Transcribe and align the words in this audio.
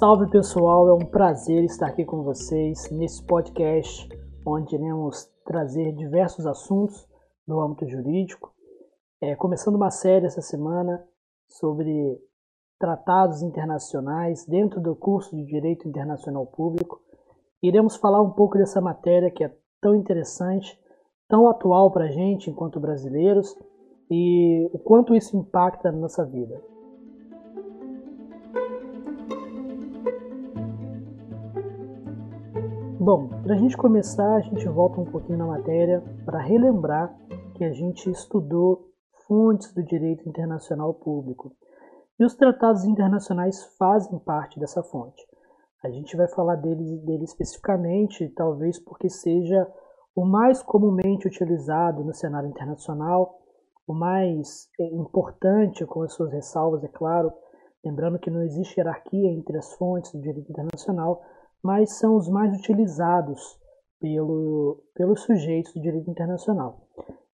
Salve 0.00 0.30
pessoal, 0.30 0.88
é 0.88 0.94
um 0.94 1.04
prazer 1.04 1.62
estar 1.62 1.88
aqui 1.88 2.06
com 2.06 2.22
vocês 2.22 2.90
nesse 2.90 3.22
podcast 3.22 4.08
onde 4.46 4.74
iremos 4.74 5.30
trazer 5.44 5.92
diversos 5.92 6.46
assuntos 6.46 7.06
no 7.46 7.60
âmbito 7.60 7.86
jurídico. 7.86 8.50
É, 9.20 9.36
começando 9.36 9.74
uma 9.74 9.90
série 9.90 10.24
essa 10.24 10.40
semana 10.40 11.06
sobre 11.46 12.18
tratados 12.78 13.42
internacionais 13.42 14.46
dentro 14.46 14.80
do 14.80 14.96
curso 14.96 15.36
de 15.36 15.44
Direito 15.44 15.86
Internacional 15.86 16.46
Público. 16.46 17.02
Iremos 17.62 17.96
falar 17.96 18.22
um 18.22 18.30
pouco 18.30 18.56
dessa 18.56 18.80
matéria 18.80 19.30
que 19.30 19.44
é 19.44 19.54
tão 19.82 19.94
interessante, 19.94 20.80
tão 21.28 21.46
atual 21.46 21.90
para 21.90 22.06
a 22.06 22.10
gente 22.10 22.48
enquanto 22.48 22.80
brasileiros 22.80 23.54
e 24.10 24.66
o 24.72 24.78
quanto 24.78 25.14
isso 25.14 25.36
impacta 25.36 25.92
na 25.92 25.98
nossa 25.98 26.24
vida. 26.24 26.58
Bom, 33.02 33.28
para 33.42 33.54
a 33.54 33.56
gente 33.56 33.78
começar, 33.78 34.36
a 34.36 34.40
gente 34.40 34.68
volta 34.68 35.00
um 35.00 35.06
pouquinho 35.06 35.38
na 35.38 35.46
matéria 35.46 36.04
para 36.26 36.38
relembrar 36.38 37.10
que 37.54 37.64
a 37.64 37.72
gente 37.72 38.10
estudou 38.10 38.90
fontes 39.26 39.72
do 39.72 39.82
direito 39.82 40.28
internacional 40.28 40.92
público. 40.92 41.50
E 42.18 42.24
os 42.26 42.34
tratados 42.34 42.84
internacionais 42.84 43.64
fazem 43.78 44.18
parte 44.18 44.60
dessa 44.60 44.82
fonte. 44.82 45.26
A 45.82 45.88
gente 45.88 46.14
vai 46.14 46.28
falar 46.28 46.56
dele, 46.56 46.98
dele 46.98 47.24
especificamente, 47.24 48.28
talvez 48.36 48.78
porque 48.78 49.08
seja 49.08 49.66
o 50.14 50.26
mais 50.26 50.62
comumente 50.62 51.26
utilizado 51.26 52.04
no 52.04 52.12
cenário 52.12 52.50
internacional, 52.50 53.40
o 53.86 53.94
mais 53.94 54.68
é, 54.78 54.84
importante, 54.94 55.86
com 55.86 56.02
as 56.02 56.12
suas 56.12 56.30
ressalvas, 56.30 56.84
é 56.84 56.88
claro, 56.88 57.32
lembrando 57.82 58.18
que 58.18 58.30
não 58.30 58.42
existe 58.42 58.78
hierarquia 58.78 59.30
entre 59.30 59.56
as 59.56 59.72
fontes 59.76 60.12
do 60.12 60.20
direito 60.20 60.50
internacional, 60.50 61.22
mas 61.62 61.98
são 61.98 62.16
os 62.16 62.28
mais 62.28 62.56
utilizados 62.56 63.58
pelo, 64.00 64.82
pelos 64.94 65.22
sujeitos 65.22 65.72
do 65.74 65.80
direito 65.80 66.10
internacional. 66.10 66.80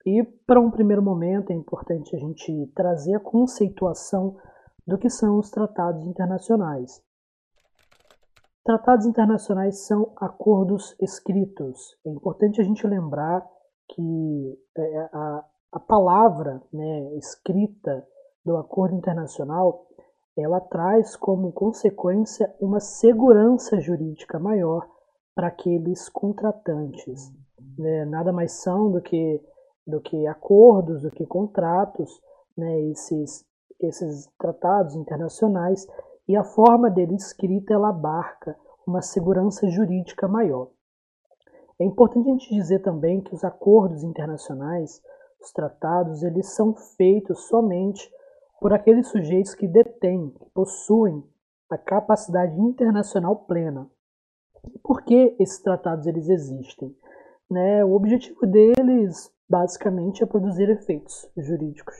E, 0.04 0.22
para 0.46 0.60
um 0.60 0.70
primeiro 0.70 1.02
momento, 1.02 1.50
é 1.50 1.54
importante 1.54 2.14
a 2.14 2.18
gente 2.18 2.70
trazer 2.74 3.14
a 3.14 3.20
conceituação 3.20 4.36
do 4.86 4.96
que 4.98 5.10
são 5.10 5.38
os 5.38 5.50
tratados 5.50 6.06
internacionais. 6.06 7.02
Tratados 8.64 9.06
internacionais 9.06 9.86
são 9.86 10.12
acordos 10.16 10.96
escritos. 11.00 11.96
É 12.04 12.10
importante 12.10 12.60
a 12.60 12.64
gente 12.64 12.86
lembrar 12.86 13.44
que 13.88 14.58
é, 14.76 14.98
a, 15.12 15.44
a 15.72 15.80
palavra 15.80 16.62
né, 16.72 17.14
escrita 17.16 18.06
do 18.44 18.56
acordo 18.56 18.94
internacional 18.94 19.85
ela 20.36 20.60
traz 20.60 21.16
como 21.16 21.50
consequência 21.52 22.54
uma 22.60 22.78
segurança 22.78 23.80
jurídica 23.80 24.38
maior 24.38 24.86
para 25.34 25.48
aqueles 25.48 26.08
contratantes. 26.08 27.32
Né? 27.78 28.04
Nada 28.04 28.32
mais 28.32 28.52
são 28.52 28.90
do 28.90 29.00
que, 29.00 29.42
do 29.86 30.00
que 30.00 30.26
acordos, 30.26 31.02
do 31.02 31.10
que 31.10 31.24
contratos, 31.26 32.20
né? 32.56 32.80
esses, 32.90 33.44
esses 33.80 34.28
tratados 34.38 34.94
internacionais, 34.94 35.86
e 36.28 36.36
a 36.36 36.44
forma 36.44 36.90
dele 36.90 37.14
escrita 37.14 37.72
ela 37.72 37.90
abarca 37.90 38.56
uma 38.86 39.00
segurança 39.00 39.68
jurídica 39.68 40.28
maior. 40.28 40.70
É 41.78 41.84
importante 41.84 42.28
a 42.28 42.32
gente 42.32 42.54
dizer 42.54 42.80
também 42.80 43.20
que 43.20 43.34
os 43.34 43.44
acordos 43.44 44.02
internacionais, 44.02 45.02
os 45.40 45.52
tratados, 45.52 46.22
eles 46.22 46.54
são 46.54 46.74
feitos 46.74 47.46
somente 47.46 48.10
por 48.60 48.72
aqueles 48.72 49.08
sujeitos 49.08 49.54
que 49.54 49.66
detêm, 49.66 50.30
que 50.30 50.50
possuem 50.50 51.22
a 51.70 51.78
capacidade 51.78 52.58
internacional 52.60 53.36
plena. 53.44 53.90
Por 54.82 55.02
que 55.02 55.36
esses 55.38 55.60
tratados 55.62 56.06
eles 56.06 56.28
existem? 56.28 56.94
Né, 57.50 57.84
o 57.84 57.92
objetivo 57.92 58.46
deles, 58.46 59.30
basicamente, 59.48 60.22
é 60.22 60.26
produzir 60.26 60.68
efeitos 60.68 61.30
jurídicos 61.36 61.94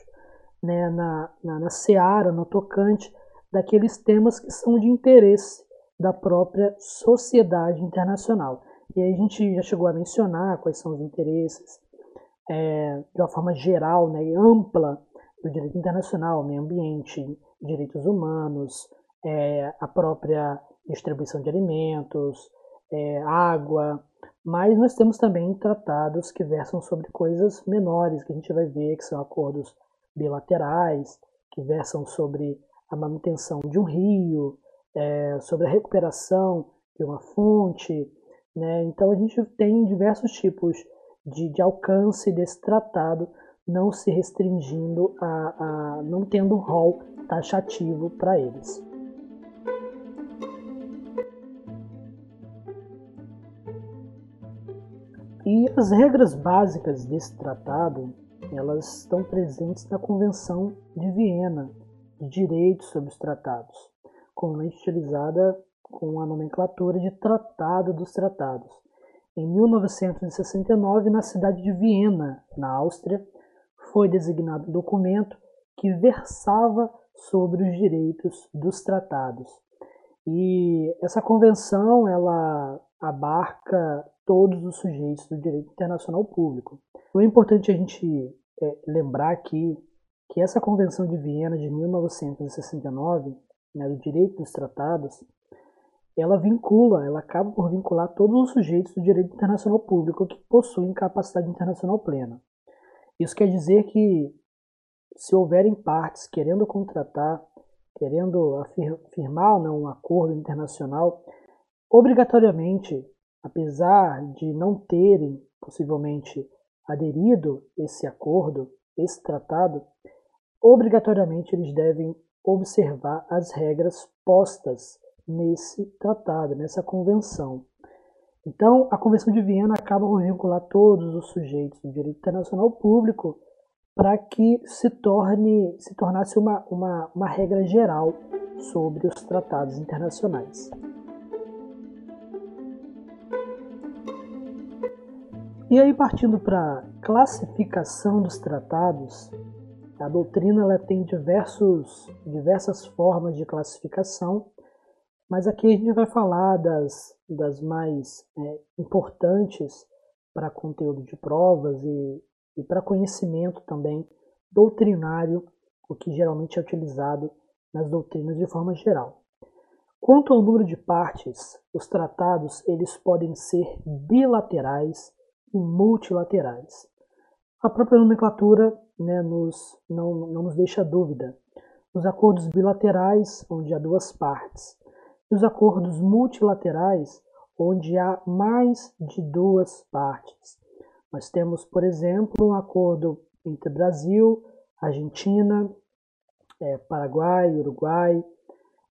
né, 0.63 0.91
na, 0.91 1.31
na, 1.43 1.61
na 1.61 1.71
seara, 1.71 2.33
no 2.33 2.45
tocante 2.45 3.13
daqueles 3.53 3.97
temas 3.99 4.41
que 4.41 4.51
são 4.51 4.79
de 4.79 4.89
interesse 4.89 5.65
da 5.99 6.13
própria 6.13 6.75
sociedade 6.79 7.83
internacional. 7.83 8.63
E 8.95 9.01
aí 9.01 9.13
a 9.15 9.17
gente 9.17 9.55
já 9.55 9.63
chegou 9.63 9.87
a 9.87 9.93
mencionar 9.93 10.59
quais 10.59 10.79
são 10.79 10.93
os 10.93 11.01
interesses, 11.01 11.81
é, 12.51 13.03
de 13.15 13.21
uma 13.21 13.29
forma 13.29 13.55
geral 13.55 14.11
né, 14.11 14.25
e 14.25 14.35
ampla, 14.35 15.01
do 15.43 15.51
direito 15.51 15.79
internacional, 15.79 16.45
meio 16.45 16.63
ambiente, 16.63 17.23
direitos 17.61 18.05
humanos, 18.07 18.89
é, 19.25 19.75
a 19.81 19.89
própria 19.89 20.61
distribuição 20.89 21.43
de 21.43 21.49
alimentos, 21.49 22.39
é, 22.93 23.23
água, 23.23 24.05
mas 24.45 24.79
nós 24.79 24.95
temos 24.95 25.19
também 25.19 25.55
tratados 25.55 26.31
que 26.31 26.45
versam 26.45 26.81
sobre 26.81 27.11
coisas 27.11 27.65
menores, 27.67 28.23
que 28.23 28.33
a 28.33 28.37
gente 28.37 28.53
vai 28.53 28.67
ver 28.67 28.97
que 28.97 29.05
são 29.05 29.21
acordos 29.21 29.75
bilaterais, 30.15 31.19
que 31.53 31.63
versam 31.63 32.07
sobre 32.07 32.57
a 32.89 32.97
manutenção 32.97 33.61
de 33.61 33.79
um 33.79 33.83
rio, 33.83 34.57
é, 34.95 35.39
sobre 35.41 35.67
a 35.67 35.71
recuperação 35.71 36.71
de 36.97 37.05
uma 37.05 37.19
fonte. 37.19 38.09
Né? 38.55 38.85
Então 38.85 39.11
a 39.11 39.17
gente 39.17 39.45
tem 39.57 39.85
diversos 39.87 40.31
tipos 40.33 40.77
de, 41.25 41.49
de 41.51 41.61
alcance 41.61 42.31
desse 42.33 42.61
tratado 42.61 43.29
não 43.67 43.91
se 43.91 44.11
restringindo 44.11 45.15
a, 45.21 45.55
a 45.59 46.03
não 46.03 46.25
tendo 46.25 46.55
um 46.55 46.59
rol 46.59 47.01
taxativo 47.29 48.11
para 48.11 48.39
eles. 48.39 48.85
E 55.45 55.73
as 55.77 55.91
regras 55.93 56.35
básicas 56.35 57.05
desse 57.05 57.37
tratado, 57.37 58.13
elas 58.53 58.99
estão 58.99 59.23
presentes 59.23 59.89
na 59.89 59.99
Convenção 59.99 60.73
de 60.97 61.09
Viena 61.13 61.71
de 62.21 62.29
Direitos 62.29 62.89
sobre 62.89 63.11
os 63.11 63.17
Tratados, 63.17 63.77
comumente 64.35 64.77
utilizada 64.79 65.57
com 65.85 66.21
a 66.21 66.27
nomenclatura 66.27 66.99
de 66.99 67.13
Tratado 67.13 67.93
dos 67.93 68.13
Tratados. 68.13 68.71
Em 69.37 69.47
1969, 69.47 71.11
na 71.11 71.23
cidade 71.23 71.63
de 71.63 71.73
Viena, 71.73 72.43
na 72.57 72.69
Áustria, 72.69 73.25
foi 73.97 74.11
designado 74.11 74.69
um 74.69 74.73
documento 74.73 75.39
que 75.79 75.91
versava 75.95 76.93
sobre 77.31 77.67
os 77.67 77.79
direitos 77.79 78.47
dos 78.53 78.83
tratados. 78.83 79.49
E 80.27 80.95
essa 81.03 81.23
convenção 81.23 82.07
ela 82.07 82.79
abarca 83.01 84.05
todos 84.27 84.63
os 84.63 84.77
sujeitos 84.77 85.27
do 85.29 85.41
direito 85.41 85.73
internacional 85.73 86.27
público. 86.27 86.79
Então, 87.09 87.23
é 87.23 87.25
importante 87.25 87.73
a 87.73 87.75
gente 87.75 88.07
é, 88.61 88.79
lembrar 88.87 89.31
aqui 89.31 89.83
que 90.29 90.43
essa 90.43 90.61
Convenção 90.61 91.07
de 91.07 91.17
Viena 91.17 91.57
de 91.57 91.71
1969, 91.71 93.35
né, 93.75 93.89
do 93.89 93.97
direito 93.97 94.37
dos 94.37 94.53
tratados, 94.53 95.25
ela 96.19 96.37
vincula, 96.37 97.07
ela 97.07 97.21
acaba 97.21 97.51
por 97.51 97.71
vincular 97.71 98.09
todos 98.09 98.43
os 98.43 98.53
sujeitos 98.53 98.93
do 98.95 99.01
direito 99.01 99.35
internacional 99.35 99.79
público 99.79 100.27
que 100.27 100.37
possuem 100.51 100.93
capacidade 100.93 101.49
internacional 101.49 101.99
plena. 101.99 102.39
Isso 103.19 103.35
quer 103.35 103.49
dizer 103.49 103.85
que 103.85 104.35
se 105.17 105.35
houverem 105.35 105.75
partes 105.75 106.27
querendo 106.27 106.67
contratar, 106.67 107.43
querendo 107.97 108.63
firmar 109.15 109.59
um 109.59 109.89
acordo 109.89 110.35
internacional, 110.35 111.25
obrigatoriamente, 111.91 113.05
apesar 113.43 114.23
de 114.35 114.53
não 114.53 114.79
terem 114.81 115.43
possivelmente 115.61 116.47
aderido 116.87 117.65
esse 117.77 118.07
acordo, 118.07 118.71
esse 118.97 119.23
tratado, 119.23 119.83
obrigatoriamente 120.61 121.55
eles 121.55 121.75
devem 121.75 122.15
observar 122.45 123.27
as 123.31 123.51
regras 123.53 124.09
postas 124.25 124.99
nesse 125.27 125.87
tratado, 125.99 126.55
nessa 126.55 126.83
convenção. 126.83 127.65
Então, 128.47 128.87
a 128.93 128.97
Convenção 128.97 129.35
de 129.35 129.43
Viena 129.43 129.75
acaba 129.75 130.07
por 130.07 130.23
vincular 130.23 130.61
todos 130.71 131.13
os 131.17 131.31
sujeitos 131.31 131.81
do 131.81 131.91
direito 131.91 132.19
internacional 132.19 132.71
público 132.71 133.37
para 133.93 134.17
que 134.17 134.61
se 134.65 134.89
torne 134.89 135.75
se 135.81 135.95
tornasse 135.97 136.39
uma, 136.39 136.65
uma, 136.71 137.11
uma 137.13 137.27
regra 137.27 137.65
geral 137.67 138.15
sobre 138.59 139.09
os 139.09 139.25
tratados 139.25 139.79
internacionais. 139.79 140.71
E 145.69 145.81
aí, 145.81 145.93
partindo 145.93 146.39
para 146.39 146.85
classificação 147.03 148.23
dos 148.23 148.39
tratados, 148.39 149.29
a 149.99 150.09
doutrina 150.09 150.63
ela 150.63 150.79
tem 150.79 151.03
diversos, 151.03 152.09
diversas 152.25 152.87
formas 152.87 153.35
de 153.35 153.45
classificação 153.45 154.47
mas 155.29 155.47
aqui 155.47 155.67
a 155.67 155.71
gente 155.71 155.93
vai 155.93 156.07
falar 156.07 156.57
das, 156.57 157.15
das 157.29 157.61
mais 157.61 158.25
é, 158.39 158.61
importantes 158.79 159.87
para 160.33 160.51
conteúdo 160.51 161.03
de 161.03 161.17
provas 161.17 161.83
e, 161.83 162.23
e 162.59 162.65
para 162.65 162.83
conhecimento 162.83 163.61
também 163.63 164.07
doutrinário, 164.51 165.45
o 165.89 165.95
que 165.95 166.15
geralmente 166.15 166.59
é 166.59 166.63
utilizado 166.63 167.31
nas 167.73 167.89
doutrinas 167.91 168.37
de 168.37 168.47
forma 168.47 168.75
geral. 168.75 169.23
Quanto 170.01 170.33
ao 170.33 170.43
número 170.43 170.65
de 170.65 170.77
partes, 170.77 171.59
os 171.75 171.89
tratados 171.89 172.67
eles 172.69 172.97
podem 172.97 173.35
ser 173.35 173.67
bilaterais 173.85 175.13
e 175.53 175.59
multilaterais. 175.59 176.87
A 177.63 177.69
própria 177.69 177.99
nomenclatura 177.99 178.73
né, 178.99 179.23
nos, 179.23 179.57
não, 179.89 180.15
não 180.15 180.43
nos 180.45 180.55
deixa 180.55 180.85
dúvida. 180.85 181.37
Os 181.93 182.07
acordos 182.07 182.47
bilaterais, 182.49 183.45
onde 183.51 183.75
há 183.75 183.79
duas 183.79 184.13
partes, 184.13 184.76
os 185.31 185.43
acordos 185.43 186.01
multilaterais, 186.01 187.23
onde 187.59 187.97
há 187.99 188.21
mais 188.27 188.95
de 189.01 189.23
duas 189.23 189.83
partes. 189.91 190.59
Nós 191.13 191.31
temos, 191.31 191.65
por 191.65 191.85
exemplo, 191.85 192.49
um 192.49 192.55
acordo 192.55 193.21
entre 193.45 193.71
Brasil, 193.71 194.45
Argentina, 194.81 195.71
é, 196.61 196.79
Paraguai, 196.79 197.51
Uruguai, 197.55 198.23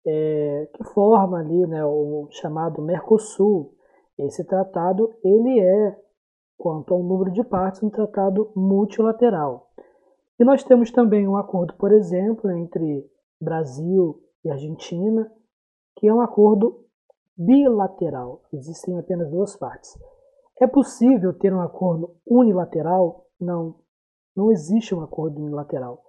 é, 0.06 0.69
que 0.75 0.84
forma 0.84 1.38
ali 1.38 1.67
né, 1.67 1.84
o 1.84 2.29
chamado 2.31 2.82
Mercosul. 2.82 3.75
Esse 4.19 4.44
tratado 4.44 5.12
ele 5.25 5.61
é, 5.61 5.96
quanto 6.56 6.94
ao 6.94 7.02
número 7.02 7.32
de 7.32 7.43
partes, 7.43 7.82
um 7.82 7.90
tratado 7.90 8.52
multilateral. 8.55 9.70
E 10.38 10.44
nós 10.44 10.62
temos 10.64 10.90
também 10.90 11.26
um 11.26 11.37
acordo, 11.37 11.75
por 11.75 11.93
exemplo, 11.93 12.50
entre 12.50 13.05
Brasil 13.40 14.20
e 14.44 14.50
Argentina, 14.50 15.31
que 16.02 16.08
é 16.08 16.12
um 16.12 16.20
acordo 16.20 16.84
bilateral. 17.38 18.43
Existem 18.52 18.99
apenas 18.99 19.31
duas 19.31 19.54
partes. 19.54 19.96
É 20.60 20.66
possível 20.66 21.32
ter 21.32 21.54
um 21.54 21.60
acordo 21.60 22.16
unilateral? 22.26 23.25
Não, 23.40 23.76
não 24.34 24.50
existe 24.50 24.93
um 24.93 25.00
acordo 25.00 25.40
unilateral 25.40 26.02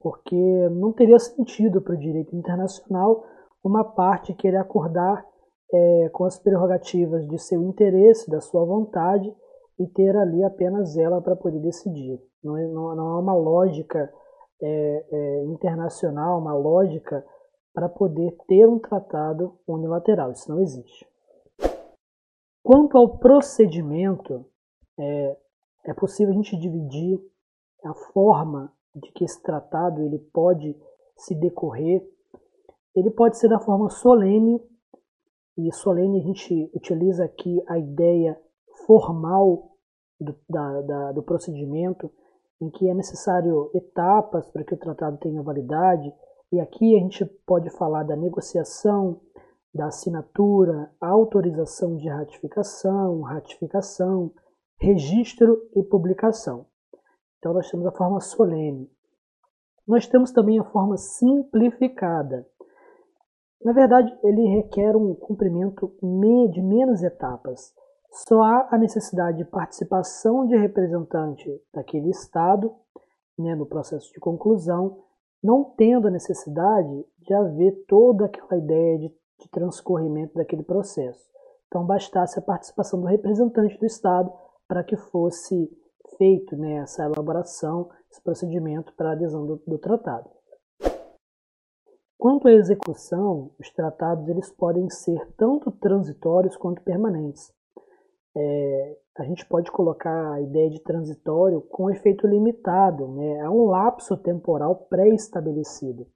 porque 0.00 0.36
não 0.70 0.92
teria 0.92 1.18
sentido 1.18 1.80
para 1.80 1.94
o 1.94 1.98
direito 1.98 2.34
internacional 2.34 3.24
uma 3.62 3.84
parte 3.84 4.34
querer 4.34 4.56
acordar 4.56 5.24
é, 5.72 6.08
com 6.12 6.24
as 6.24 6.38
prerrogativas 6.38 7.26
de 7.28 7.38
seu 7.38 7.62
interesse, 7.62 8.28
da 8.28 8.40
sua 8.40 8.64
vontade, 8.64 9.32
e 9.78 9.86
ter 9.86 10.16
ali 10.16 10.42
apenas 10.42 10.96
ela 10.96 11.20
para 11.20 11.36
poder 11.36 11.60
decidir. 11.60 12.20
Não, 12.42 12.56
é, 12.56 12.66
não, 12.66 12.96
não 12.96 13.08
há 13.08 13.20
uma 13.20 13.34
lógica 13.34 14.12
é, 14.60 15.04
é, 15.12 15.44
internacional, 15.44 16.40
uma 16.40 16.54
lógica 16.54 17.24
para 17.74 17.88
poder 17.88 18.36
ter 18.46 18.66
um 18.66 18.78
tratado 18.78 19.58
unilateral. 19.66 20.32
Isso 20.32 20.50
não 20.50 20.60
existe. 20.60 21.06
Quanto 22.62 22.98
ao 22.98 23.18
procedimento, 23.18 24.44
é, 24.98 25.36
é 25.86 25.94
possível 25.94 26.32
a 26.32 26.36
gente 26.36 26.56
dividir 26.56 27.20
a 27.84 27.94
forma 28.12 28.72
de 28.94 29.10
que 29.12 29.24
esse 29.24 29.40
tratado 29.42 30.02
ele 30.02 30.18
pode 30.18 30.76
se 31.16 31.34
decorrer, 31.34 32.06
ele 32.94 33.10
pode 33.10 33.38
ser 33.38 33.48
da 33.48 33.60
forma 33.60 33.88
solene, 33.88 34.60
e 35.56 35.72
solene 35.72 36.20
a 36.20 36.22
gente 36.22 36.70
utiliza 36.74 37.24
aqui 37.24 37.62
a 37.68 37.78
ideia 37.78 38.38
formal 38.86 39.72
do, 40.20 40.34
da, 40.48 40.80
da, 40.82 41.12
do 41.12 41.22
procedimento, 41.22 42.10
em 42.60 42.70
que 42.70 42.88
é 42.88 42.94
necessário 42.94 43.70
etapas 43.74 44.48
para 44.50 44.64
que 44.64 44.74
o 44.74 44.78
tratado 44.78 45.16
tenha 45.18 45.42
validade, 45.42 46.12
e 46.50 46.60
aqui 46.60 46.96
a 46.96 47.00
gente 47.00 47.24
pode 47.46 47.68
falar 47.70 48.04
da 48.04 48.16
negociação, 48.16 49.20
da 49.74 49.86
assinatura, 49.86 50.90
autorização 51.00 51.96
de 51.96 52.08
ratificação, 52.08 53.20
ratificação, 53.20 54.32
registro 54.80 55.60
e 55.76 55.82
publicação. 55.82 56.66
Então 57.38 57.52
nós 57.52 57.70
temos 57.70 57.86
a 57.86 57.92
forma 57.92 58.20
solene. 58.20 58.90
Nós 59.86 60.06
temos 60.06 60.32
também 60.32 60.58
a 60.58 60.64
forma 60.64 60.96
simplificada. 60.96 62.46
Na 63.64 63.72
verdade, 63.72 64.16
ele 64.22 64.46
requer 64.56 64.96
um 64.96 65.14
cumprimento 65.14 65.94
de 66.50 66.62
menos 66.62 67.02
etapas. 67.02 67.74
Só 68.10 68.42
há 68.42 68.68
a 68.70 68.78
necessidade 68.78 69.38
de 69.38 69.44
participação 69.44 70.46
de 70.46 70.56
representante 70.56 71.48
daquele 71.74 72.10
Estado 72.10 72.74
né, 73.38 73.54
no 73.54 73.66
processo 73.66 74.12
de 74.12 74.20
conclusão, 74.20 75.04
não 75.42 75.64
tendo 75.76 76.08
a 76.08 76.10
necessidade 76.10 77.04
de 77.18 77.34
haver 77.34 77.84
toda 77.86 78.26
aquela 78.26 78.56
ideia 78.56 78.98
de, 78.98 79.08
de 79.08 79.48
transcorrimento 79.50 80.34
daquele 80.34 80.62
processo. 80.62 81.28
Então, 81.66 81.84
bastasse 81.84 82.38
a 82.38 82.42
participação 82.42 83.00
do 83.00 83.06
representante 83.06 83.78
do 83.78 83.86
Estado 83.86 84.32
para 84.66 84.82
que 84.82 84.96
fosse 84.96 85.70
feito 86.16 86.56
né, 86.56 86.76
essa 86.76 87.04
elaboração, 87.04 87.90
esse 88.10 88.20
procedimento 88.22 88.92
para 88.94 89.10
a 89.10 89.12
adesão 89.12 89.46
do, 89.46 89.62
do 89.66 89.78
tratado. 89.78 90.28
Quanto 92.18 92.48
à 92.48 92.52
execução, 92.52 93.52
os 93.60 93.70
tratados 93.70 94.28
eles 94.28 94.50
podem 94.50 94.90
ser 94.90 95.24
tanto 95.36 95.70
transitórios 95.70 96.56
quanto 96.56 96.82
permanentes. 96.82 97.52
É, 98.40 98.96
a 99.18 99.24
gente 99.24 99.44
pode 99.46 99.68
colocar 99.72 100.34
a 100.34 100.40
ideia 100.40 100.70
de 100.70 100.80
transitório 100.80 101.60
com 101.60 101.90
efeito 101.90 102.24
limitado, 102.24 103.08
né? 103.08 103.38
é 103.38 103.50
um 103.50 103.64
lapso 103.64 104.16
temporal 104.16 104.86
pré-estabelecido. 104.88 106.06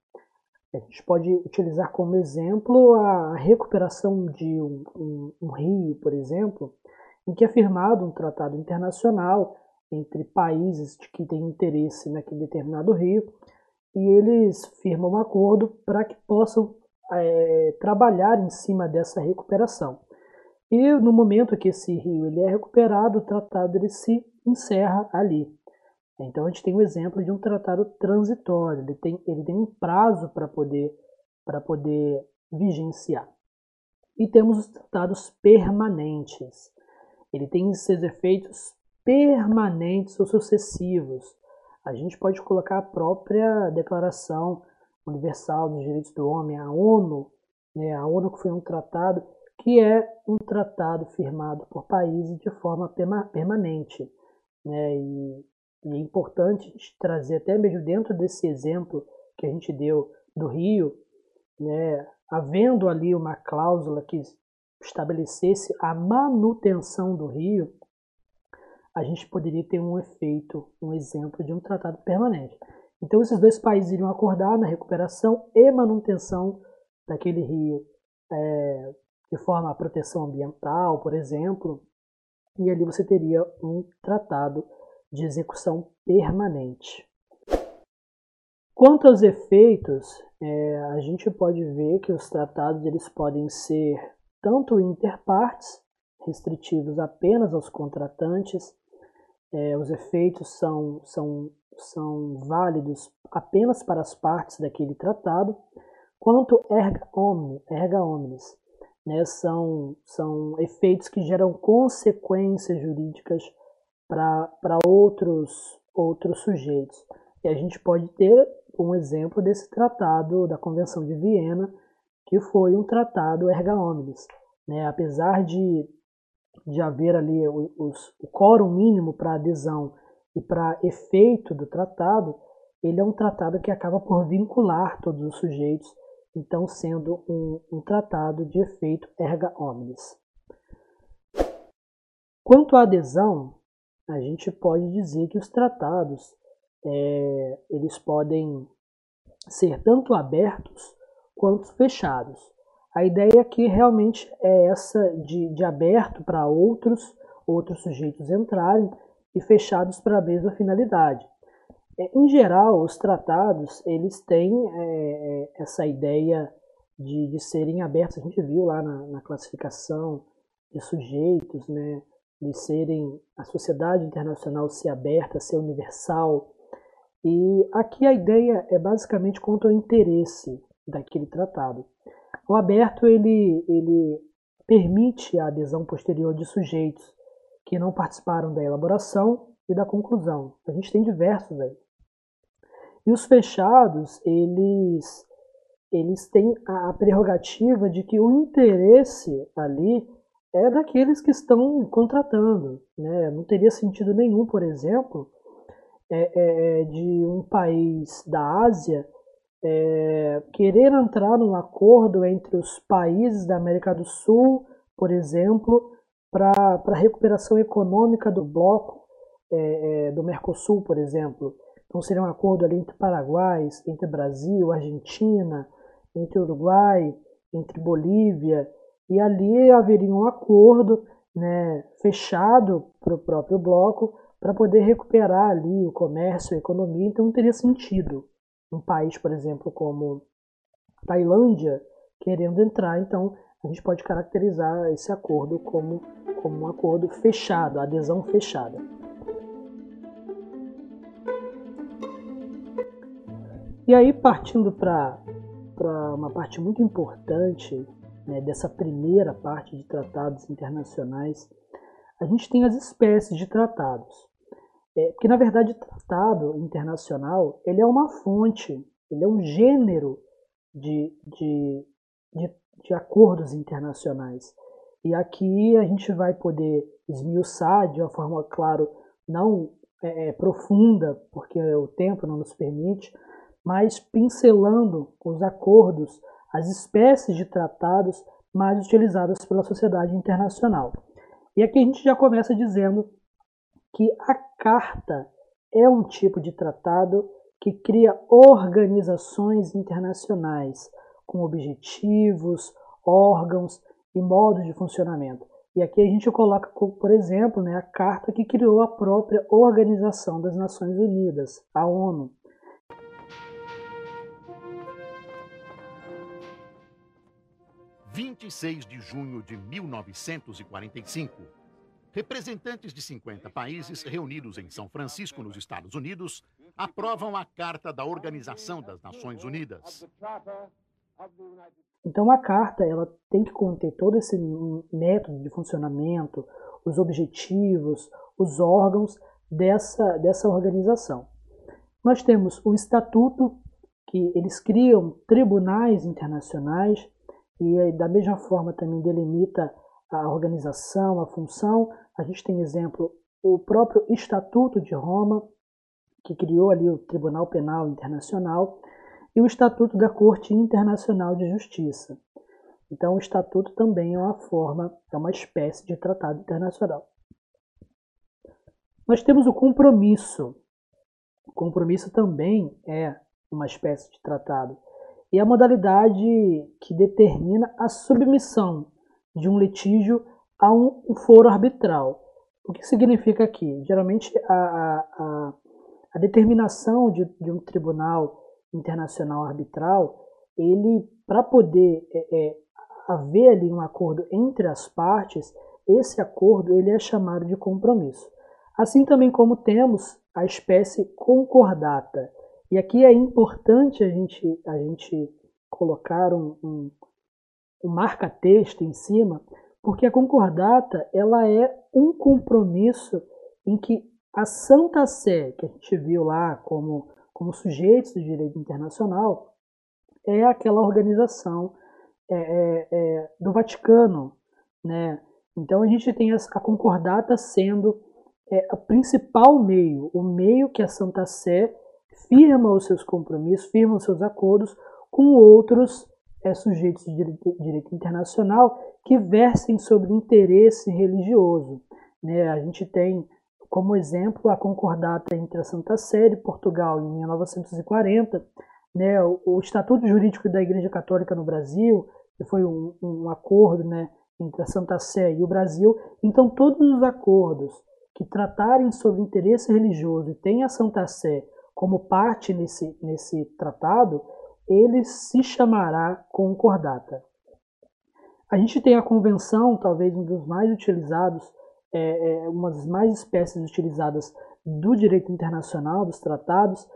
A 0.73 0.79
gente 0.79 1.03
pode 1.03 1.29
utilizar 1.35 1.91
como 1.91 2.15
exemplo 2.15 2.95
a 2.95 3.35
recuperação 3.35 4.27
de 4.27 4.63
um, 4.63 4.85
um, 4.97 5.33
um 5.43 5.51
rio, 5.51 5.97
por 5.97 6.15
exemplo, 6.15 6.73
em 7.27 7.35
que 7.35 7.45
é 7.45 7.49
firmado 7.49 8.07
um 8.07 8.13
tratado 8.13 8.57
internacional 8.57 9.57
entre 9.91 10.25
países 10.25 10.97
que 10.97 11.27
têm 11.27 11.49
interesse 11.49 12.09
naquele 12.09 12.43
determinado 12.43 12.93
rio 12.93 13.23
e 13.95 14.01
eles 14.01 14.65
firmam 14.81 15.11
um 15.11 15.17
acordo 15.19 15.77
para 15.85 16.05
que 16.05 16.17
possam 16.27 16.75
é, 17.13 17.77
trabalhar 17.81 18.39
em 18.43 18.49
cima 18.49 18.89
dessa 18.89 19.21
recuperação. 19.21 19.99
E 20.73 20.91
no 20.95 21.13
momento 21.13 21.55
que 21.55 21.69
esse 21.69 21.95
rio 21.95 22.25
ele 22.25 22.41
é 22.41 22.49
recuperado, 22.49 23.19
o 23.19 23.23
tratado 23.27 23.77
ele 23.77 23.91
se 23.91 24.25
encerra 24.47 25.07
ali. 25.13 25.47
Então 26.19 26.47
a 26.47 26.49
gente 26.49 26.63
tem 26.63 26.75
um 26.75 26.81
exemplo 26.81 27.23
de 27.23 27.31
um 27.31 27.37
tratado 27.37 27.85
transitório, 28.01 28.83
ele 28.83 28.95
tem, 28.95 29.23
ele 29.27 29.45
tem 29.45 29.55
um 29.55 29.67
prazo 29.67 30.31
para 30.31 30.49
poder, 30.49 30.91
para 31.45 31.61
poder 31.61 32.27
vigenciar. 32.51 33.29
E 34.17 34.27
temos 34.27 34.61
os 34.61 34.69
tratados 34.69 35.29
permanentes. 35.43 36.73
Ele 37.31 37.47
tem 37.47 37.75
seus 37.75 38.03
efeitos 38.03 38.75
permanentes 39.05 40.19
ou 40.19 40.25
sucessivos. 40.25 41.37
A 41.85 41.93
gente 41.93 42.17
pode 42.17 42.41
colocar 42.41 42.79
a 42.79 42.83
própria 42.83 43.69
Declaração 43.71 44.63
Universal 45.07 45.69
dos 45.69 45.81
Direitos 45.81 46.13
do 46.13 46.27
Homem, 46.27 46.57
a 46.57 46.71
ONU, 46.71 47.31
né, 47.77 47.93
a 47.95 48.07
ONU 48.07 48.31
que 48.31 48.41
foi 48.41 48.53
um 48.53 48.61
tratado 48.61 49.23
que 49.63 49.79
é 49.81 50.05
um 50.27 50.37
tratado 50.39 51.07
firmado 51.13 51.65
por 51.71 51.87
países 51.87 52.37
de 52.41 52.51
forma 52.61 52.89
permanente. 53.33 54.11
Né, 54.65 54.97
e, 54.97 55.45
e 55.85 55.95
é 55.95 55.99
importante 55.99 56.73
trazer 56.99 57.37
até 57.37 57.57
mesmo 57.57 57.85
dentro 57.85 58.17
desse 58.17 58.47
exemplo 58.47 59.07
que 59.39 59.47
a 59.47 59.51
gente 59.51 59.73
deu 59.73 60.11
do 60.37 60.49
Rio, 60.49 60.93
né, 61.61 62.07
havendo 62.29 62.89
ali 62.89 63.15
uma 63.15 63.37
cláusula 63.37 64.03
que 64.03 64.21
estabelecesse 64.83 65.73
a 65.81 65.95
manutenção 65.95 67.17
do 67.17 67.27
Rio, 67.27 67.73
a 68.95 69.05
gente 69.05 69.29
poderia 69.29 69.67
ter 69.69 69.81
um 69.81 69.99
efeito, 69.99 70.69
um 70.83 70.93
exemplo 70.93 71.45
de 71.45 71.53
um 71.53 71.61
tratado 71.61 71.99
permanente. 71.99 72.59
Então, 73.01 73.23
esses 73.23 73.39
dois 73.41 73.59
países 73.59 73.93
iriam 73.93 74.11
acordar 74.11 74.59
na 74.59 74.67
recuperação 74.67 75.49
e 75.55 75.71
manutenção 75.71 76.61
daquele 77.07 77.43
rio 77.43 77.85
é, 78.31 78.95
de 79.33 79.39
forma 79.39 79.71
à 79.71 79.75
proteção 79.75 80.25
ambiental, 80.27 81.01
por 81.01 81.15
exemplo, 81.15 81.83
e 82.59 82.71
ali 82.71 82.85
você 82.85 83.03
teria 83.03 83.43
um 83.65 83.83
tratado 84.03 84.63
de 85.11 85.25
execução 85.25 85.89
permanente. 86.05 87.09
Quanto 88.75 89.09
aos 89.09 89.23
efeitos, 89.23 90.23
é, 90.39 90.79
a 90.93 91.01
gente 91.01 91.31
pode 91.31 91.65
ver 91.65 92.01
que 92.01 92.13
os 92.13 92.29
tratados 92.29 92.85
eles 92.85 93.09
podem 93.09 93.49
ser 93.49 93.97
tanto 94.43 94.79
interpartes, 94.79 95.81
restritivos 96.27 96.99
apenas 96.99 97.55
aos 97.55 97.71
contratantes, 97.71 98.77
é, 99.51 99.79
os 99.79 99.89
efeitos 99.89 100.59
são, 100.59 101.01
são, 101.05 101.51
são 101.79 102.39
válidos 102.47 103.11
apenas 103.31 103.83
para 103.83 104.03
as 104.03 104.15
partes 104.15 104.61
daquele 104.61 104.95
tratado, 104.95 105.57
quanto 106.21 106.67
erga, 106.71 107.09
omni, 107.15 107.63
erga 107.71 108.05
omnes. 108.05 108.61
Né, 109.05 109.25
são, 109.25 109.97
são 110.05 110.55
efeitos 110.61 111.09
que 111.09 111.23
geram 111.23 111.53
consequências 111.53 112.81
jurídicas 112.81 113.43
para 114.09 114.79
outros, 114.87 115.51
outros 115.93 116.41
sujeitos. 116.41 116.97
E 117.43 117.49
a 117.49 117.55
gente 117.55 117.81
pode 117.81 118.07
ter 118.15 118.47
um 118.79 118.95
exemplo 118.95 119.43
desse 119.43 119.69
tratado 119.71 120.47
da 120.47 120.57
Convenção 120.57 121.05
de 121.05 121.15
Viena, 121.17 121.73
que 122.27 122.41
foi 122.41 122.77
um 122.77 122.85
tratado 122.85 123.51
erga 123.51 123.75
omnes. 123.75 124.25
Né? 124.69 124.87
Apesar 124.87 125.45
de 125.45 125.89
de 126.67 126.81
haver 126.81 127.17
ali 127.17 127.49
os, 127.49 128.15
o 128.21 128.29
quórum 128.29 128.71
mínimo 128.71 129.13
para 129.15 129.35
adesão 129.35 129.95
e 130.37 130.41
para 130.41 130.79
efeito 130.83 131.55
do 131.55 131.67
tratado, 131.67 132.35
ele 132.83 133.01
é 133.01 133.05
um 133.05 133.13
tratado 133.13 133.61
que 133.61 133.71
acaba 133.71 134.01
por 134.01 134.27
vincular 134.27 135.01
todos 135.01 135.23
os 135.23 135.37
sujeitos 135.39 135.89
então 136.35 136.67
sendo 136.67 137.25
um, 137.29 137.61
um 137.73 137.81
tratado 137.81 138.45
de 138.47 138.61
efeito 138.61 139.09
erga 139.19 139.53
omnes. 139.59 140.19
Quanto 142.45 142.77
à 142.77 142.83
adesão, 142.83 143.55
a 144.09 144.19
gente 144.21 144.51
pode 144.51 144.91
dizer 144.93 145.29
que 145.29 145.39
os 145.39 145.49
tratados 145.49 146.35
é, 146.85 147.59
eles 147.71 147.99
podem 147.99 148.69
ser 149.49 149.83
tanto 149.83 150.15
abertos 150.15 150.95
quanto 151.35 151.73
fechados. 151.75 152.41
A 152.95 153.05
ideia 153.05 153.41
aqui 153.41 153.67
realmente 153.67 154.31
é 154.43 154.67
essa 154.67 155.01
de, 155.25 155.49
de 155.55 155.65
aberto 155.65 156.23
para 156.25 156.47
outros, 156.47 157.03
outros 157.47 157.83
sujeitos 157.83 158.29
entrarem 158.29 158.91
e 159.35 159.41
fechados 159.41 160.01
para 160.01 160.19
a 160.19 160.23
mesma 160.23 160.53
finalidade. 160.53 161.27
É, 161.99 162.19
em 162.19 162.29
geral, 162.29 162.83
os 162.83 162.97
tratados 162.97 163.83
eles 163.87 164.21
têm 164.23 164.53
é, 164.53 164.83
é, 164.83 165.63
essa 165.63 165.87
ideia 165.87 166.53
de, 166.99 167.29
de 167.29 167.41
serem 167.41 167.83
abertos. 167.83 168.19
A 168.19 168.23
gente 168.23 168.41
viu 168.43 168.65
lá 168.65 168.83
na, 168.83 169.07
na 169.09 169.21
classificação 169.21 170.25
de 170.73 170.81
sujeitos, 170.81 171.69
né, 171.69 172.03
de 172.41 172.53
serem 172.57 173.21
a 173.37 173.45
sociedade 173.45 174.05
internacional 174.05 174.69
ser 174.69 174.89
aberta, 174.89 175.39
ser 175.39 175.59
universal. 175.59 176.53
E 177.25 177.69
aqui 177.73 178.07
a 178.07 178.13
ideia 178.13 178.67
é 178.71 178.79
basicamente 178.79 179.41
quanto 179.41 179.69
ao 179.69 179.73
interesse 179.73 180.61
daquele 180.87 181.27
tratado. 181.27 181.85
O 182.49 182.57
aberto 182.57 183.07
ele, 183.07 183.65
ele 183.69 184.19
permite 184.67 185.39
a 185.39 185.47
adesão 185.47 185.85
posterior 185.85 186.35
de 186.35 186.45
sujeitos 186.45 187.05
que 187.67 187.79
não 187.79 187.93
participaram 187.93 188.53
da 188.53 188.63
elaboração 188.63 189.49
e 189.69 189.75
da 189.75 189.85
conclusão. 189.85 190.55
A 190.67 190.73
gente 190.73 190.91
tem 190.91 191.03
diversos 191.03 191.61
aí. 191.61 191.77
E 193.07 193.13
os 193.13 193.25
fechados, 193.27 194.21
eles, 194.25 195.27
eles 195.93 196.29
têm 196.29 196.55
a 196.67 196.93
prerrogativa 196.93 197.91
de 197.91 198.03
que 198.05 198.21
o 198.21 198.31
interesse 198.43 199.31
ali 199.57 200.07
é 200.55 200.71
daqueles 200.71 201.21
que 201.21 201.31
estão 201.31 201.85
contratando. 201.87 202.81
Né? 202.97 203.31
Não 203.31 203.45
teria 203.45 203.71
sentido 203.71 204.15
nenhum, 204.15 204.47
por 204.47 204.63
exemplo, 204.63 205.31
é, 206.11 206.21
é, 206.21 206.81
é 206.81 206.85
de 206.85 207.25
um 207.25 207.43
país 207.43 208.23
da 208.27 208.65
Ásia 208.65 209.07
é, 209.65 210.43
querer 210.53 210.93
entrar 210.93 211.39
num 211.39 211.55
acordo 211.55 212.25
entre 212.25 212.57
os 212.57 212.81
países 212.81 213.47
da 213.47 213.57
América 213.57 213.95
do 213.95 214.05
Sul, 214.05 214.67
por 214.97 215.11
exemplo, 215.11 215.93
para 216.31 216.83
a 216.87 216.95
recuperação 216.95 217.59
econômica 217.59 218.31
do 218.31 218.45
bloco 218.45 219.03
é, 219.53 220.09
é, 220.09 220.13
do 220.13 220.23
Mercosul, 220.23 220.83
por 220.83 220.99
exemplo. 220.99 221.55
Então 221.93 222.01
seria 222.01 222.23
um 222.23 222.27
acordo 222.27 222.65
ali 222.65 222.79
entre 222.79 222.97
Paraguai, 222.97 223.69
entre 223.87 224.07
Brasil, 224.07 224.73
Argentina, 224.73 225.69
entre 226.17 226.39
Uruguai, 226.39 227.15
entre 227.53 227.79
Bolívia, 227.79 228.67
e 229.11 229.21
ali 229.21 229.71
haveria 229.71 230.09
um 230.09 230.27
acordo 230.27 231.05
né, 231.37 231.85
fechado 232.01 232.87
para 232.99 233.15
o 233.15 233.19
próprio 233.19 233.59
bloco 233.59 234.19
para 234.41 234.55
poder 234.55 234.81
recuperar 234.81 235.51
ali 235.51 235.87
o 235.87 235.93
comércio, 235.93 236.57
a 236.57 236.59
economia, 236.59 237.09
então 237.09 237.27
não 237.27 237.33
teria 237.33 237.53
sentido 237.53 238.27
um 238.73 238.81
país, 238.81 239.19
por 239.19 239.31
exemplo, 239.31 239.71
como 239.71 240.23
Tailândia, 241.07 241.79
querendo 242.21 242.63
entrar, 242.63 243.03
então 243.03 243.37
a 243.63 243.69
gente 243.69 243.83
pode 243.83 244.03
caracterizar 244.03 244.91
esse 244.93 245.13
acordo 245.13 245.59
como, 245.59 246.01
como 246.41 246.61
um 246.61 246.69
acordo 246.69 247.07
fechado, 247.11 247.79
adesão 247.79 248.23
fechada. 248.23 248.79
E 253.93 253.95
aí, 253.95 254.11
partindo 254.11 254.73
para 254.73 256.15
uma 256.15 256.31
parte 256.31 256.59
muito 256.59 256.83
importante 256.83 257.87
né, 258.27 258.41
dessa 258.41 258.67
primeira 258.67 259.35
parte 259.35 259.77
de 259.77 259.85
tratados 259.85 260.49
internacionais, 260.49 261.47
a 262.19 262.25
gente 262.25 262.49
tem 262.49 262.65
as 262.65 262.75
espécies 262.75 263.37
de 263.37 263.47
tratados. 263.47 264.09
É, 264.97 265.13
porque, 265.13 265.29
na 265.29 265.37
verdade, 265.37 265.75
tratado 265.75 266.57
internacional 266.57 267.61
ele 267.67 267.83
é 267.83 267.87
uma 267.87 268.09
fonte, 268.09 268.83
ele 269.11 269.25
é 269.25 269.29
um 269.29 269.43
gênero 269.43 270.19
de, 270.75 271.15
de, 271.27 271.87
de, 272.33 272.51
de 272.85 272.95
acordos 272.95 273.53
internacionais. 273.53 274.55
E 275.05 275.15
aqui 275.15 275.77
a 275.77 275.85
gente 275.85 276.11
vai 276.15 276.33
poder 276.33 276.83
esmiuçar 277.07 277.93
de 277.93 278.01
uma 278.01 278.09
forma, 278.09 278.43
claro, 278.45 278.89
não 279.29 279.69
é, 280.03 280.29
é 280.29 280.33
profunda, 280.33 281.15
porque 281.31 281.61
o 281.75 281.89
tempo 281.89 282.27
não 282.27 282.39
nos 282.39 282.55
permite, 282.55 283.13
mas 283.65 284.01
pincelando 284.01 285.13
os 285.25 285.43
acordos, 285.43 286.21
as 286.53 286.69
espécies 286.69 287.37
de 287.37 287.45
tratados 287.45 288.23
mais 288.53 288.85
utilizadas 288.87 289.45
pela 289.45 289.63
sociedade 289.63 290.15
internacional. 290.15 290.93
E 291.57 291.63
aqui 291.63 291.79
a 291.79 291.83
gente 291.83 292.03
já 292.03 292.15
começa 292.15 292.55
dizendo 292.55 293.09
que 293.95 294.11
a 294.21 294.35
carta 294.59 295.29
é 295.73 295.89
um 295.89 296.03
tipo 296.03 296.41
de 296.41 296.53
tratado 296.53 297.29
que 297.61 297.73
cria 297.73 298.19
organizações 298.29 299.75
internacionais 299.75 300.91
com 301.27 301.43
objetivos, 301.43 302.73
órgãos 303.07 303.81
e 304.15 304.21
modos 304.21 304.65
de 304.65 304.73
funcionamento. 304.75 305.47
E 305.75 305.83
aqui 305.83 306.03
a 306.03 306.05
gente 306.05 306.31
coloca, 306.31 306.69
por 306.71 307.11
exemplo, 307.11 307.63
né, 307.63 307.75
a 307.77 307.83
carta 307.83 308.31
que 308.31 308.45
criou 308.45 308.83
a 308.83 308.89
própria 308.89 309.47
Organização 309.49 310.41
das 310.41 310.55
Nações 310.55 310.99
Unidas, 310.99 311.65
a 311.73 311.87
ONU. 311.87 312.31
26 318.13 318.85
de 318.85 319.01
junho 319.01 319.43
de 319.43 319.57
1945. 319.57 321.43
Representantes 322.13 322.93
de 322.93 323.01
50 323.01 323.49
países 323.49 324.03
reunidos 324.03 324.59
em 324.59 324.69
São 324.69 324.87
Francisco, 324.87 325.43
nos 325.43 325.57
Estados 325.57 325.95
Unidos, 325.95 326.45
aprovam 326.77 327.35
a 327.35 327.47
Carta 327.47 327.91
da 327.91 328.05
Organização 328.05 328.83
das 328.83 329.01
Nações 329.01 329.43
Unidas. 329.45 330.07
Então 332.05 332.31
a 332.31 332.37
carta 332.37 332.85
ela 332.85 333.11
tem 333.31 333.45
que 333.45 333.53
conter 333.53 333.93
todo 333.93 334.19
esse 334.19 334.37
método 334.93 335.43
de 335.43 335.49
funcionamento, 335.49 336.47
os 336.85 336.99
objetivos, 336.99 338.11
os 338.37 338.61
órgãos 338.61 339.19
dessa, 339.51 340.19
dessa 340.19 340.49
organização. 340.49 341.27
Nós 342.05 342.23
temos 342.23 342.61
o 342.63 342.75
estatuto, 342.75 343.57
que 344.09 344.33
eles 344.35 344.61
criam 344.61 345.17
tribunais 345.27 346.05
internacionais 346.05 347.09
e 347.61 347.93
da 347.93 348.09
mesma 348.09 348.37
forma 348.37 348.73
também 348.73 349.01
delimita 349.01 349.73
a 350.11 350.29
organização, 350.29 351.21
a 351.21 351.27
função. 351.27 351.91
A 352.19 352.23
gente 352.23 352.43
tem 352.45 352.61
exemplo 352.61 353.13
o 353.43 353.59
próprio 353.59 354.05
Estatuto 354.11 354.81
de 354.81 354.95
Roma, 354.95 355.43
que 356.25 356.35
criou 356.35 356.71
ali 356.71 356.89
o 356.89 356.99
Tribunal 356.99 357.47
Penal 357.47 357.89
Internacional, 357.89 358.81
e 359.35 359.41
o 359.41 359.47
Estatuto 359.47 359.97
da 359.97 360.09
Corte 360.09 360.53
Internacional 360.53 361.35
de 361.35 361.51
Justiça. 361.51 362.19
Então, 362.91 363.15
o 363.15 363.19
Estatuto 363.19 363.73
também 363.73 364.15
é 364.15 364.19
uma 364.19 364.35
forma, 364.35 364.95
é 365.11 365.17
uma 365.17 365.31
espécie 365.31 365.87
de 365.87 365.97
tratado 365.97 366.41
internacional. 366.41 367.09
Nós 369.09 369.23
temos 369.23 369.47
o 369.47 369.55
compromisso. 369.55 370.55
O 371.47 371.53
compromisso 371.53 372.11
também 372.11 372.79
é 372.87 373.19
uma 373.51 373.67
espécie 373.67 374.11
de 374.11 374.21
tratado 374.21 374.77
e 375.33 375.41
a 375.41 375.45
modalidade 375.45 376.21
que 376.81 376.95
determina 376.95 377.73
a 377.79 377.89
submissão 377.89 378.87
de 379.35 379.49
um 379.49 379.59
litígio 379.59 380.25
a 380.61 380.73
um 380.73 381.15
foro 381.27 381.49
arbitral. 381.49 382.21
O 382.65 382.73
que 382.73 382.87
significa 382.87 383.43
aqui? 383.43 383.83
Geralmente, 383.85 384.31
a, 384.49 384.55
a, 384.55 385.53
a 386.15 386.19
determinação 386.19 387.11
de, 387.11 387.25
de, 387.41 387.51
um 387.51 387.59
tribunal 387.59 388.41
internacional 388.73 389.45
arbitral, 389.45 390.21
ele, 390.57 391.09
para 391.27 391.43
poder 391.43 392.07
é, 392.15 392.19
é, 392.19 392.57
haver 393.09 393.49
ali 393.51 393.73
um 393.73 393.81
acordo 393.81 394.25
entre 394.31 394.69
as 394.69 394.87
partes, 394.87 395.53
esse 395.89 396.21
acordo 396.21 396.75
ele 396.75 396.91
é 396.91 396.99
chamado 396.99 397.45
de 397.47 397.57
compromisso. 397.57 398.31
Assim 398.79 399.05
também 399.05 399.31
como 399.31 399.57
temos 399.57 400.17
a 400.35 400.45
espécie 400.45 401.05
concordata, 401.17 402.31
e 402.73 402.79
aqui 402.79 403.05
é 403.05 403.13
importante 403.13 404.03
a 404.03 404.09
gente, 404.09 404.63
a 404.67 404.79
gente 404.79 405.31
colocar 405.69 406.33
um, 406.33 406.57
um, 406.65 406.91
um 407.85 407.89
marca-texto 407.91 408.83
em 408.83 408.95
cima, 408.95 409.43
porque 409.83 410.07
a 410.07 410.11
concordata 410.11 411.07
ela 411.13 411.47
é 411.47 411.71
um 411.93 412.15
compromisso 412.15 413.23
em 413.67 413.77
que 413.77 414.03
a 414.35 414.47
Santa 414.47 415.07
Sé, 415.07 415.53
que 415.53 415.67
a 415.67 415.69
gente 415.69 415.99
viu 415.99 416.25
lá 416.25 416.57
como, 416.65 417.11
como 417.35 417.53
sujeitos 417.53 418.15
do 418.15 418.23
direito 418.23 418.59
internacional, 418.59 419.55
é 420.27 420.43
aquela 420.43 420.81
organização 420.81 421.75
é, 422.31 422.37
é, 422.37 422.89
é, 422.91 423.31
do 423.39 423.53
Vaticano. 423.53 424.35
Né? 424.83 425.21
Então 425.59 425.83
a 425.83 425.87
gente 425.87 426.11
tem 426.15 426.33
a, 426.33 426.37
a 426.37 426.61
concordata 426.61 427.37
sendo 427.37 428.01
é, 428.51 428.67
o 428.73 428.79
principal 428.79 429.63
meio, 429.63 430.11
o 430.15 430.23
meio 430.23 430.71
que 430.71 430.83
a 430.83 430.89
Santa 430.89 431.27
Sé 431.27 431.71
firma 432.33 432.73
os 432.73 432.87
seus 432.87 433.05
compromissos, 433.05 433.71
firma 433.71 433.97
os 433.97 434.05
seus 434.05 434.23
acordos 434.23 434.75
com 435.11 435.35
outros 435.35 436.09
é, 436.43 436.55
sujeitos 436.55 437.05
de 437.05 437.15
direito, 437.15 437.95
internacional 437.95 438.81
que 439.05 439.19
versem 439.19 439.79
sobre 439.79 440.11
interesse 440.11 440.91
religioso. 440.91 441.83
Né? 442.23 442.49
A 442.49 442.59
gente 442.61 442.87
tem 442.87 443.29
como 443.69 443.95
exemplo 443.95 444.51
a 444.51 444.57
concordata 444.57 445.35
entre 445.37 445.61
a 445.61 445.65
Santa 445.65 445.99
Sé 445.99 446.29
e 446.29 446.37
Portugal 446.37 447.01
em 447.01 447.19
1940, 447.19 448.43
né? 448.95 449.23
o, 449.23 449.41
o 449.45 449.61
Estatuto 449.61 450.07
Jurídico 450.07 450.49
da 450.49 450.63
Igreja 450.63 450.89
Católica 450.89 451.35
no 451.35 451.45
Brasil, 451.45 452.09
que 452.39 452.45
foi 452.45 452.65
um, 452.65 452.95
um 453.03 453.29
acordo 453.29 453.85
né, 453.85 454.09
entre 454.41 454.63
a 454.63 454.67
Santa 454.67 454.99
Sé 454.99 455.35
e 455.35 455.43
o 455.43 455.47
Brasil. 455.47 455.95
Então, 456.23 456.49
todos 456.49 456.81
os 456.81 457.03
acordos 457.03 457.73
que 458.15 458.25
tratarem 458.25 458.91
sobre 458.91 459.21
interesse 459.21 459.71
religioso 459.71 460.31
e 460.31 460.35
tenham 460.35 460.65
a 460.65 460.71
Santa 460.71 461.07
Sé 461.07 461.45
como 461.83 461.99
parte 461.99 462.55
nesse, 462.55 462.97
nesse 463.03 463.45
tratado, 463.59 464.23
ele 464.69 465.03
se 465.03 465.43
chamará 465.43 466.25
concordata. 466.31 467.21
A 468.49 468.57
gente 468.57 468.81
tem 468.81 468.95
a 468.95 469.03
convenção, 469.03 469.77
talvez 469.77 470.15
um 470.15 470.23
dos 470.23 470.47
mais 470.47 470.71
utilizados, 470.71 471.43
é, 471.93 472.45
é, 472.45 472.49
uma 472.49 472.71
das 472.71 472.87
mais 472.87 473.13
espécies 473.15 473.69
utilizadas 473.69 474.33
do 474.65 474.95
direito 474.95 475.33
internacional, 475.33 476.07
dos 476.07 476.21
tratados. 476.21 476.89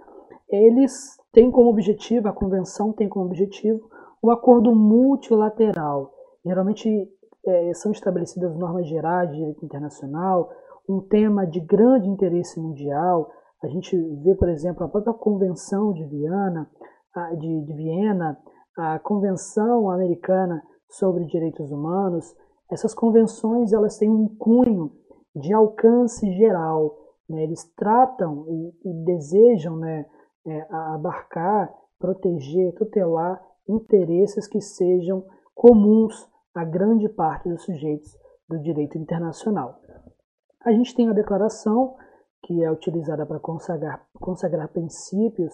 Eles 0.48 1.16
têm 1.32 1.50
como 1.50 1.68
objetivo, 1.68 2.28
a 2.28 2.32
convenção 2.32 2.92
tem 2.92 3.08
como 3.08 3.24
objetivo, 3.24 3.90
o 4.22 4.30
acordo 4.30 4.72
multilateral. 4.72 6.12
Geralmente 6.44 6.88
é, 7.44 7.74
são 7.74 7.90
estabelecidas 7.90 8.56
normas 8.56 8.86
gerais 8.86 9.30
de 9.30 9.36
direito 9.36 9.64
internacional, 9.64 10.48
um 10.88 11.00
tema 11.00 11.44
de 11.44 11.58
grande 11.58 12.08
interesse 12.08 12.60
mundial. 12.60 13.32
A 13.66 13.68
gente 13.68 13.96
vê, 14.22 14.34
por 14.36 14.48
exemplo, 14.48 14.84
a 14.84 14.88
própria 14.88 15.12
Convenção 15.12 15.92
de 15.92 16.04
Viena, 16.04 16.70
de, 17.36 17.60
de 17.62 17.72
Viena, 17.72 18.38
a 18.78 18.98
Convenção 19.00 19.90
Americana 19.90 20.62
sobre 20.88 21.24
Direitos 21.24 21.72
Humanos. 21.72 22.32
Essas 22.70 22.94
convenções 22.94 23.72
elas 23.72 23.98
têm 23.98 24.08
um 24.08 24.28
cunho 24.36 24.92
de 25.34 25.52
alcance 25.52 26.30
geral. 26.34 26.96
Né? 27.28 27.42
Eles 27.42 27.64
tratam 27.74 28.44
e, 28.48 28.90
e 28.90 29.04
desejam 29.04 29.76
né, 29.76 30.06
é, 30.46 30.66
abarcar, 30.70 31.74
proteger, 31.98 32.72
tutelar 32.74 33.42
interesses 33.68 34.46
que 34.46 34.60
sejam 34.60 35.24
comuns 35.54 36.30
a 36.54 36.64
grande 36.64 37.08
parte 37.08 37.48
dos 37.48 37.64
sujeitos 37.64 38.16
do 38.48 38.60
direito 38.60 38.96
internacional. 38.96 39.80
A 40.64 40.70
gente 40.70 40.94
tem 40.94 41.08
a 41.08 41.12
declaração, 41.12 41.96
que 42.46 42.62
é 42.62 42.70
utilizada 42.70 43.26
para 43.26 43.38
consagrar, 43.38 44.06
consagrar 44.20 44.68
princípios, 44.68 45.52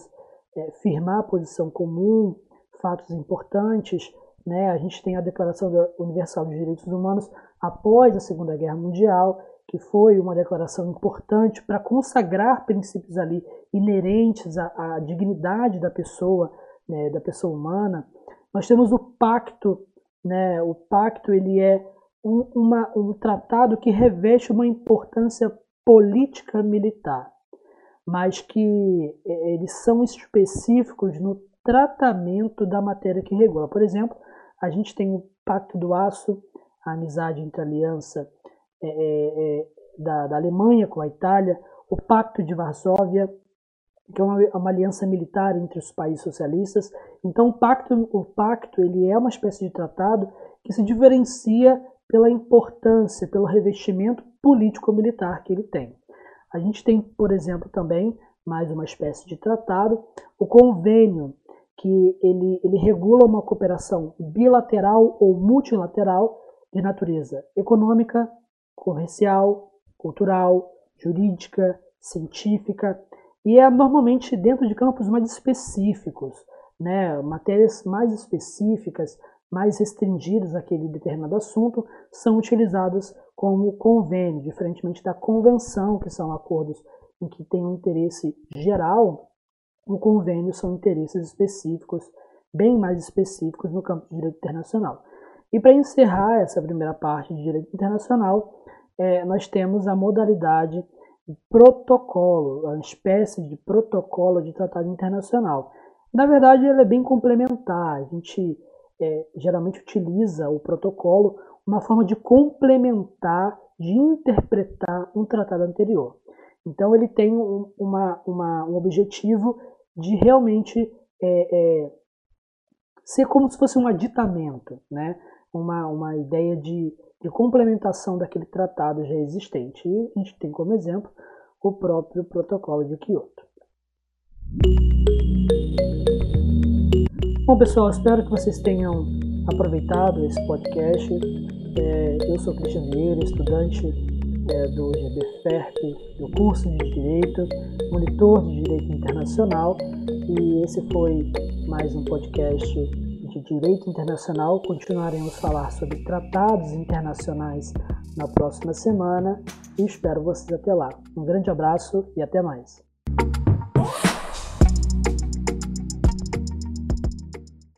é, 0.55 0.71
firmar 0.81 1.23
posição 1.23 1.69
comum, 1.69 2.35
fatos 2.81 3.09
importantes. 3.11 4.13
Né? 4.45 4.69
A 4.69 4.77
gente 4.77 5.03
tem 5.03 5.17
a 5.17 5.21
Declaração 5.21 5.71
Universal 5.99 6.45
dos 6.45 6.55
Direitos 6.55 6.87
Humanos 6.87 7.29
após 7.59 8.15
a 8.15 8.19
Segunda 8.19 8.55
Guerra 8.55 8.75
Mundial, 8.75 9.41
que 9.67 9.79
foi 9.79 10.19
uma 10.19 10.35
declaração 10.35 10.89
importante 10.91 11.61
para 11.65 11.79
consagrar 11.79 12.65
princípios 12.65 13.17
ali 13.17 13.43
inerentes 13.73 14.57
à, 14.57 14.71
à 14.77 14.99
dignidade 14.99 15.79
da 15.79 15.89
pessoa, 15.89 16.51
né, 16.87 17.09
da 17.09 17.19
pessoa 17.19 17.53
humana. 17.57 18.07
Nós 18.53 18.67
temos 18.67 18.91
o 18.91 18.99
pacto 18.99 19.79
né? 20.23 20.61
O 20.61 20.73
pacto 20.73 21.33
ele 21.33 21.59
é 21.59 21.85
um, 22.23 22.47
uma, 22.55 22.91
um 22.95 23.13
tratado 23.13 23.77
que 23.77 23.91
reveste 23.91 24.51
uma 24.51 24.65
importância 24.65 25.51
política 25.85 26.61
militar, 26.63 27.31
mas 28.05 28.41
que 28.41 29.15
é, 29.25 29.53
eles 29.53 29.71
são 29.83 30.03
específicos 30.03 31.19
no 31.19 31.41
tratamento 31.63 32.65
da 32.65 32.81
matéria 32.81 33.23
que 33.23 33.35
regula. 33.35 33.67
Por 33.67 33.81
exemplo, 33.81 34.17
a 34.61 34.69
gente 34.69 34.95
tem 34.95 35.13
o 35.13 35.23
Pacto 35.45 35.77
do 35.77 35.93
Aço, 35.93 36.41
a 36.85 36.93
amizade 36.93 37.41
entre 37.41 37.61
a 37.61 37.63
aliança 37.63 38.29
é, 38.81 38.87
é, 38.87 39.59
é 39.61 39.67
da, 39.97 40.27
da 40.27 40.37
Alemanha 40.37 40.87
com 40.87 41.01
a 41.01 41.07
Itália, 41.07 41.59
o 41.89 41.95
Pacto 41.95 42.43
de 42.43 42.53
Varsóvia, 42.53 43.29
que 44.13 44.21
é 44.21 44.23
uma, 44.23 44.39
uma, 44.53 44.69
aliança 44.69 45.05
militar 45.05 45.55
entre 45.57 45.79
os 45.79 45.91
países 45.91 46.21
socialistas. 46.21 46.91
Então, 47.23 47.49
o 47.49 47.53
pacto, 47.53 48.09
o 48.11 48.25
pacto 48.25 48.81
ele 48.81 49.07
é 49.07 49.17
uma 49.17 49.29
espécie 49.29 49.65
de 49.65 49.71
tratado 49.71 50.29
que 50.63 50.73
se 50.73 50.83
diferencia 50.83 51.81
pela 52.07 52.29
importância, 52.29 53.27
pelo 53.27 53.45
revestimento 53.45 54.23
político-militar 54.43 55.41
que 55.43 55.53
ele 55.53 55.63
tem. 55.63 55.95
A 56.53 56.59
gente 56.59 56.83
tem, 56.83 57.01
por 57.01 57.31
exemplo, 57.31 57.69
também 57.69 58.15
mais 58.45 58.69
uma 58.69 58.83
espécie 58.83 59.25
de 59.25 59.37
tratado, 59.37 60.03
o 60.37 60.45
convênio, 60.45 61.33
que 61.77 62.19
ele, 62.21 62.59
ele 62.63 62.77
regula 62.77 63.25
uma 63.25 63.41
cooperação 63.41 64.13
bilateral 64.19 65.17
ou 65.19 65.33
multilateral 65.39 66.39
de 66.71 66.81
natureza 66.81 67.43
econômica, 67.55 68.29
comercial, 68.75 69.71
cultural, 69.97 70.69
jurídica, 70.97 71.79
científica, 71.99 73.01
e 73.45 73.57
é 73.57 73.69
normalmente 73.69 74.37
dentro 74.37 74.67
de 74.67 74.75
campos 74.75 75.09
mais 75.09 75.31
específicos, 75.31 76.33
né? 76.79 77.21
matérias 77.21 77.83
mais 77.85 78.13
específicas, 78.13 79.17
mais 79.53 79.79
restringidas 79.79 80.55
àquele 80.55 80.87
determinado 80.87 81.35
assunto, 81.35 81.85
são 82.11 82.37
utilizadas 82.37 83.15
como 83.35 83.73
convênio, 83.73 84.41
diferentemente 84.41 85.03
da 85.03 85.13
convenção, 85.13 85.99
que 85.99 86.09
são 86.09 86.31
acordos 86.33 86.83
em 87.21 87.29
que 87.29 87.43
tem 87.45 87.63
um 87.63 87.75
interesse 87.75 88.35
geral, 88.55 89.29
o 89.85 89.97
convênio 89.99 90.53
são 90.53 90.75
interesses 90.75 91.27
específicos, 91.27 92.03
bem 92.53 92.77
mais 92.77 93.03
específicos 93.03 93.71
no 93.71 93.81
campo 93.81 94.07
de 94.09 94.15
direito 94.15 94.37
internacional. 94.37 95.03
E 95.51 95.59
para 95.59 95.73
encerrar 95.73 96.41
essa 96.41 96.61
primeira 96.61 96.93
parte 96.93 97.33
de 97.33 97.43
direito 97.43 97.69
internacional, 97.73 98.63
é, 98.97 99.23
nós 99.25 99.47
temos 99.47 99.87
a 99.87 99.95
modalidade 99.95 100.83
protocolo, 101.49 102.65
uma 102.65 102.79
espécie 102.79 103.41
de 103.47 103.55
protocolo 103.57 104.41
de 104.41 104.53
tratado 104.53 104.89
internacional. 104.89 105.71
Na 106.13 106.25
verdade, 106.25 106.65
ele 106.65 106.81
é 106.81 106.85
bem 106.85 107.03
complementar. 107.03 107.97
A 107.97 108.03
gente 108.03 108.57
é, 109.03 109.27
geralmente 109.35 109.79
utiliza 109.79 110.49
o 110.49 110.59
protocolo 110.59 111.37
uma 111.65 111.81
forma 111.81 112.03
de 112.03 112.15
complementar, 112.15 113.57
de 113.79 113.91
interpretar 113.91 115.11
um 115.15 115.25
tratado 115.25 115.63
anterior. 115.63 116.17
Então, 116.65 116.95
ele 116.95 117.07
tem 117.07 117.33
um, 117.33 117.71
uma, 117.77 118.21
uma, 118.25 118.65
um 118.65 118.75
objetivo 118.75 119.57
de 119.95 120.15
realmente 120.15 120.79
é, 121.21 121.83
é, 121.85 121.91
ser 123.03 123.25
como 123.27 123.49
se 123.49 123.57
fosse 123.57 123.77
um 123.77 123.87
aditamento, 123.87 124.79
né? 124.89 125.19
uma, 125.53 125.87
uma 125.87 126.17
ideia 126.17 126.55
de 126.55 126.93
de 127.23 127.29
complementação 127.29 128.17
daquele 128.17 128.45
tratado 128.45 129.05
já 129.05 129.15
existente. 129.15 129.87
E 129.87 130.11
a 130.15 130.19
gente 130.19 130.37
tem 130.37 130.51
como 130.51 130.73
exemplo 130.73 131.09
o 131.61 131.71
próprio 131.71 132.25
Protocolo 132.25 132.83
de 132.83 132.97
Kyoto. 132.97 133.43
Bom, 137.45 137.57
pessoal, 137.57 137.89
espero 137.89 138.23
que 138.23 138.29
vocês 138.29 138.57
tenham 138.59 139.05
aproveitado 139.51 140.23
esse 140.23 140.41
podcast. 140.47 141.13
É, 141.77 142.17
eu 142.29 142.39
sou 142.39 142.55
Cristian 142.55 142.89
Vieira, 142.89 143.21
estudante 143.21 143.85
é, 144.49 144.67
do 144.69 144.91
GBFERP, 144.91 145.75
do 146.19 146.31
curso 146.37 146.69
de 146.69 146.89
Direito, 146.91 147.45
monitor 147.91 148.45
de 148.45 148.61
Direito 148.61 148.93
Internacional, 148.93 149.77
e 150.29 150.63
esse 150.63 150.81
foi 150.87 151.33
mais 151.67 151.93
um 151.93 152.05
podcast 152.05 152.73
de 152.73 153.41
Direito 153.41 153.89
Internacional. 153.89 154.61
Continuaremos 154.61 155.35
a 155.35 155.41
falar 155.41 155.69
sobre 155.71 156.01
tratados 156.05 156.71
internacionais 156.71 157.73
na 158.15 158.25
próxima 158.25 158.73
semana 158.73 159.43
e 159.77 159.83
espero 159.83 160.23
vocês 160.23 160.49
até 160.57 160.73
lá. 160.73 160.87
Um 161.17 161.25
grande 161.25 161.49
abraço 161.49 162.05
e 162.15 162.21
até 162.21 162.41
mais. 162.41 162.92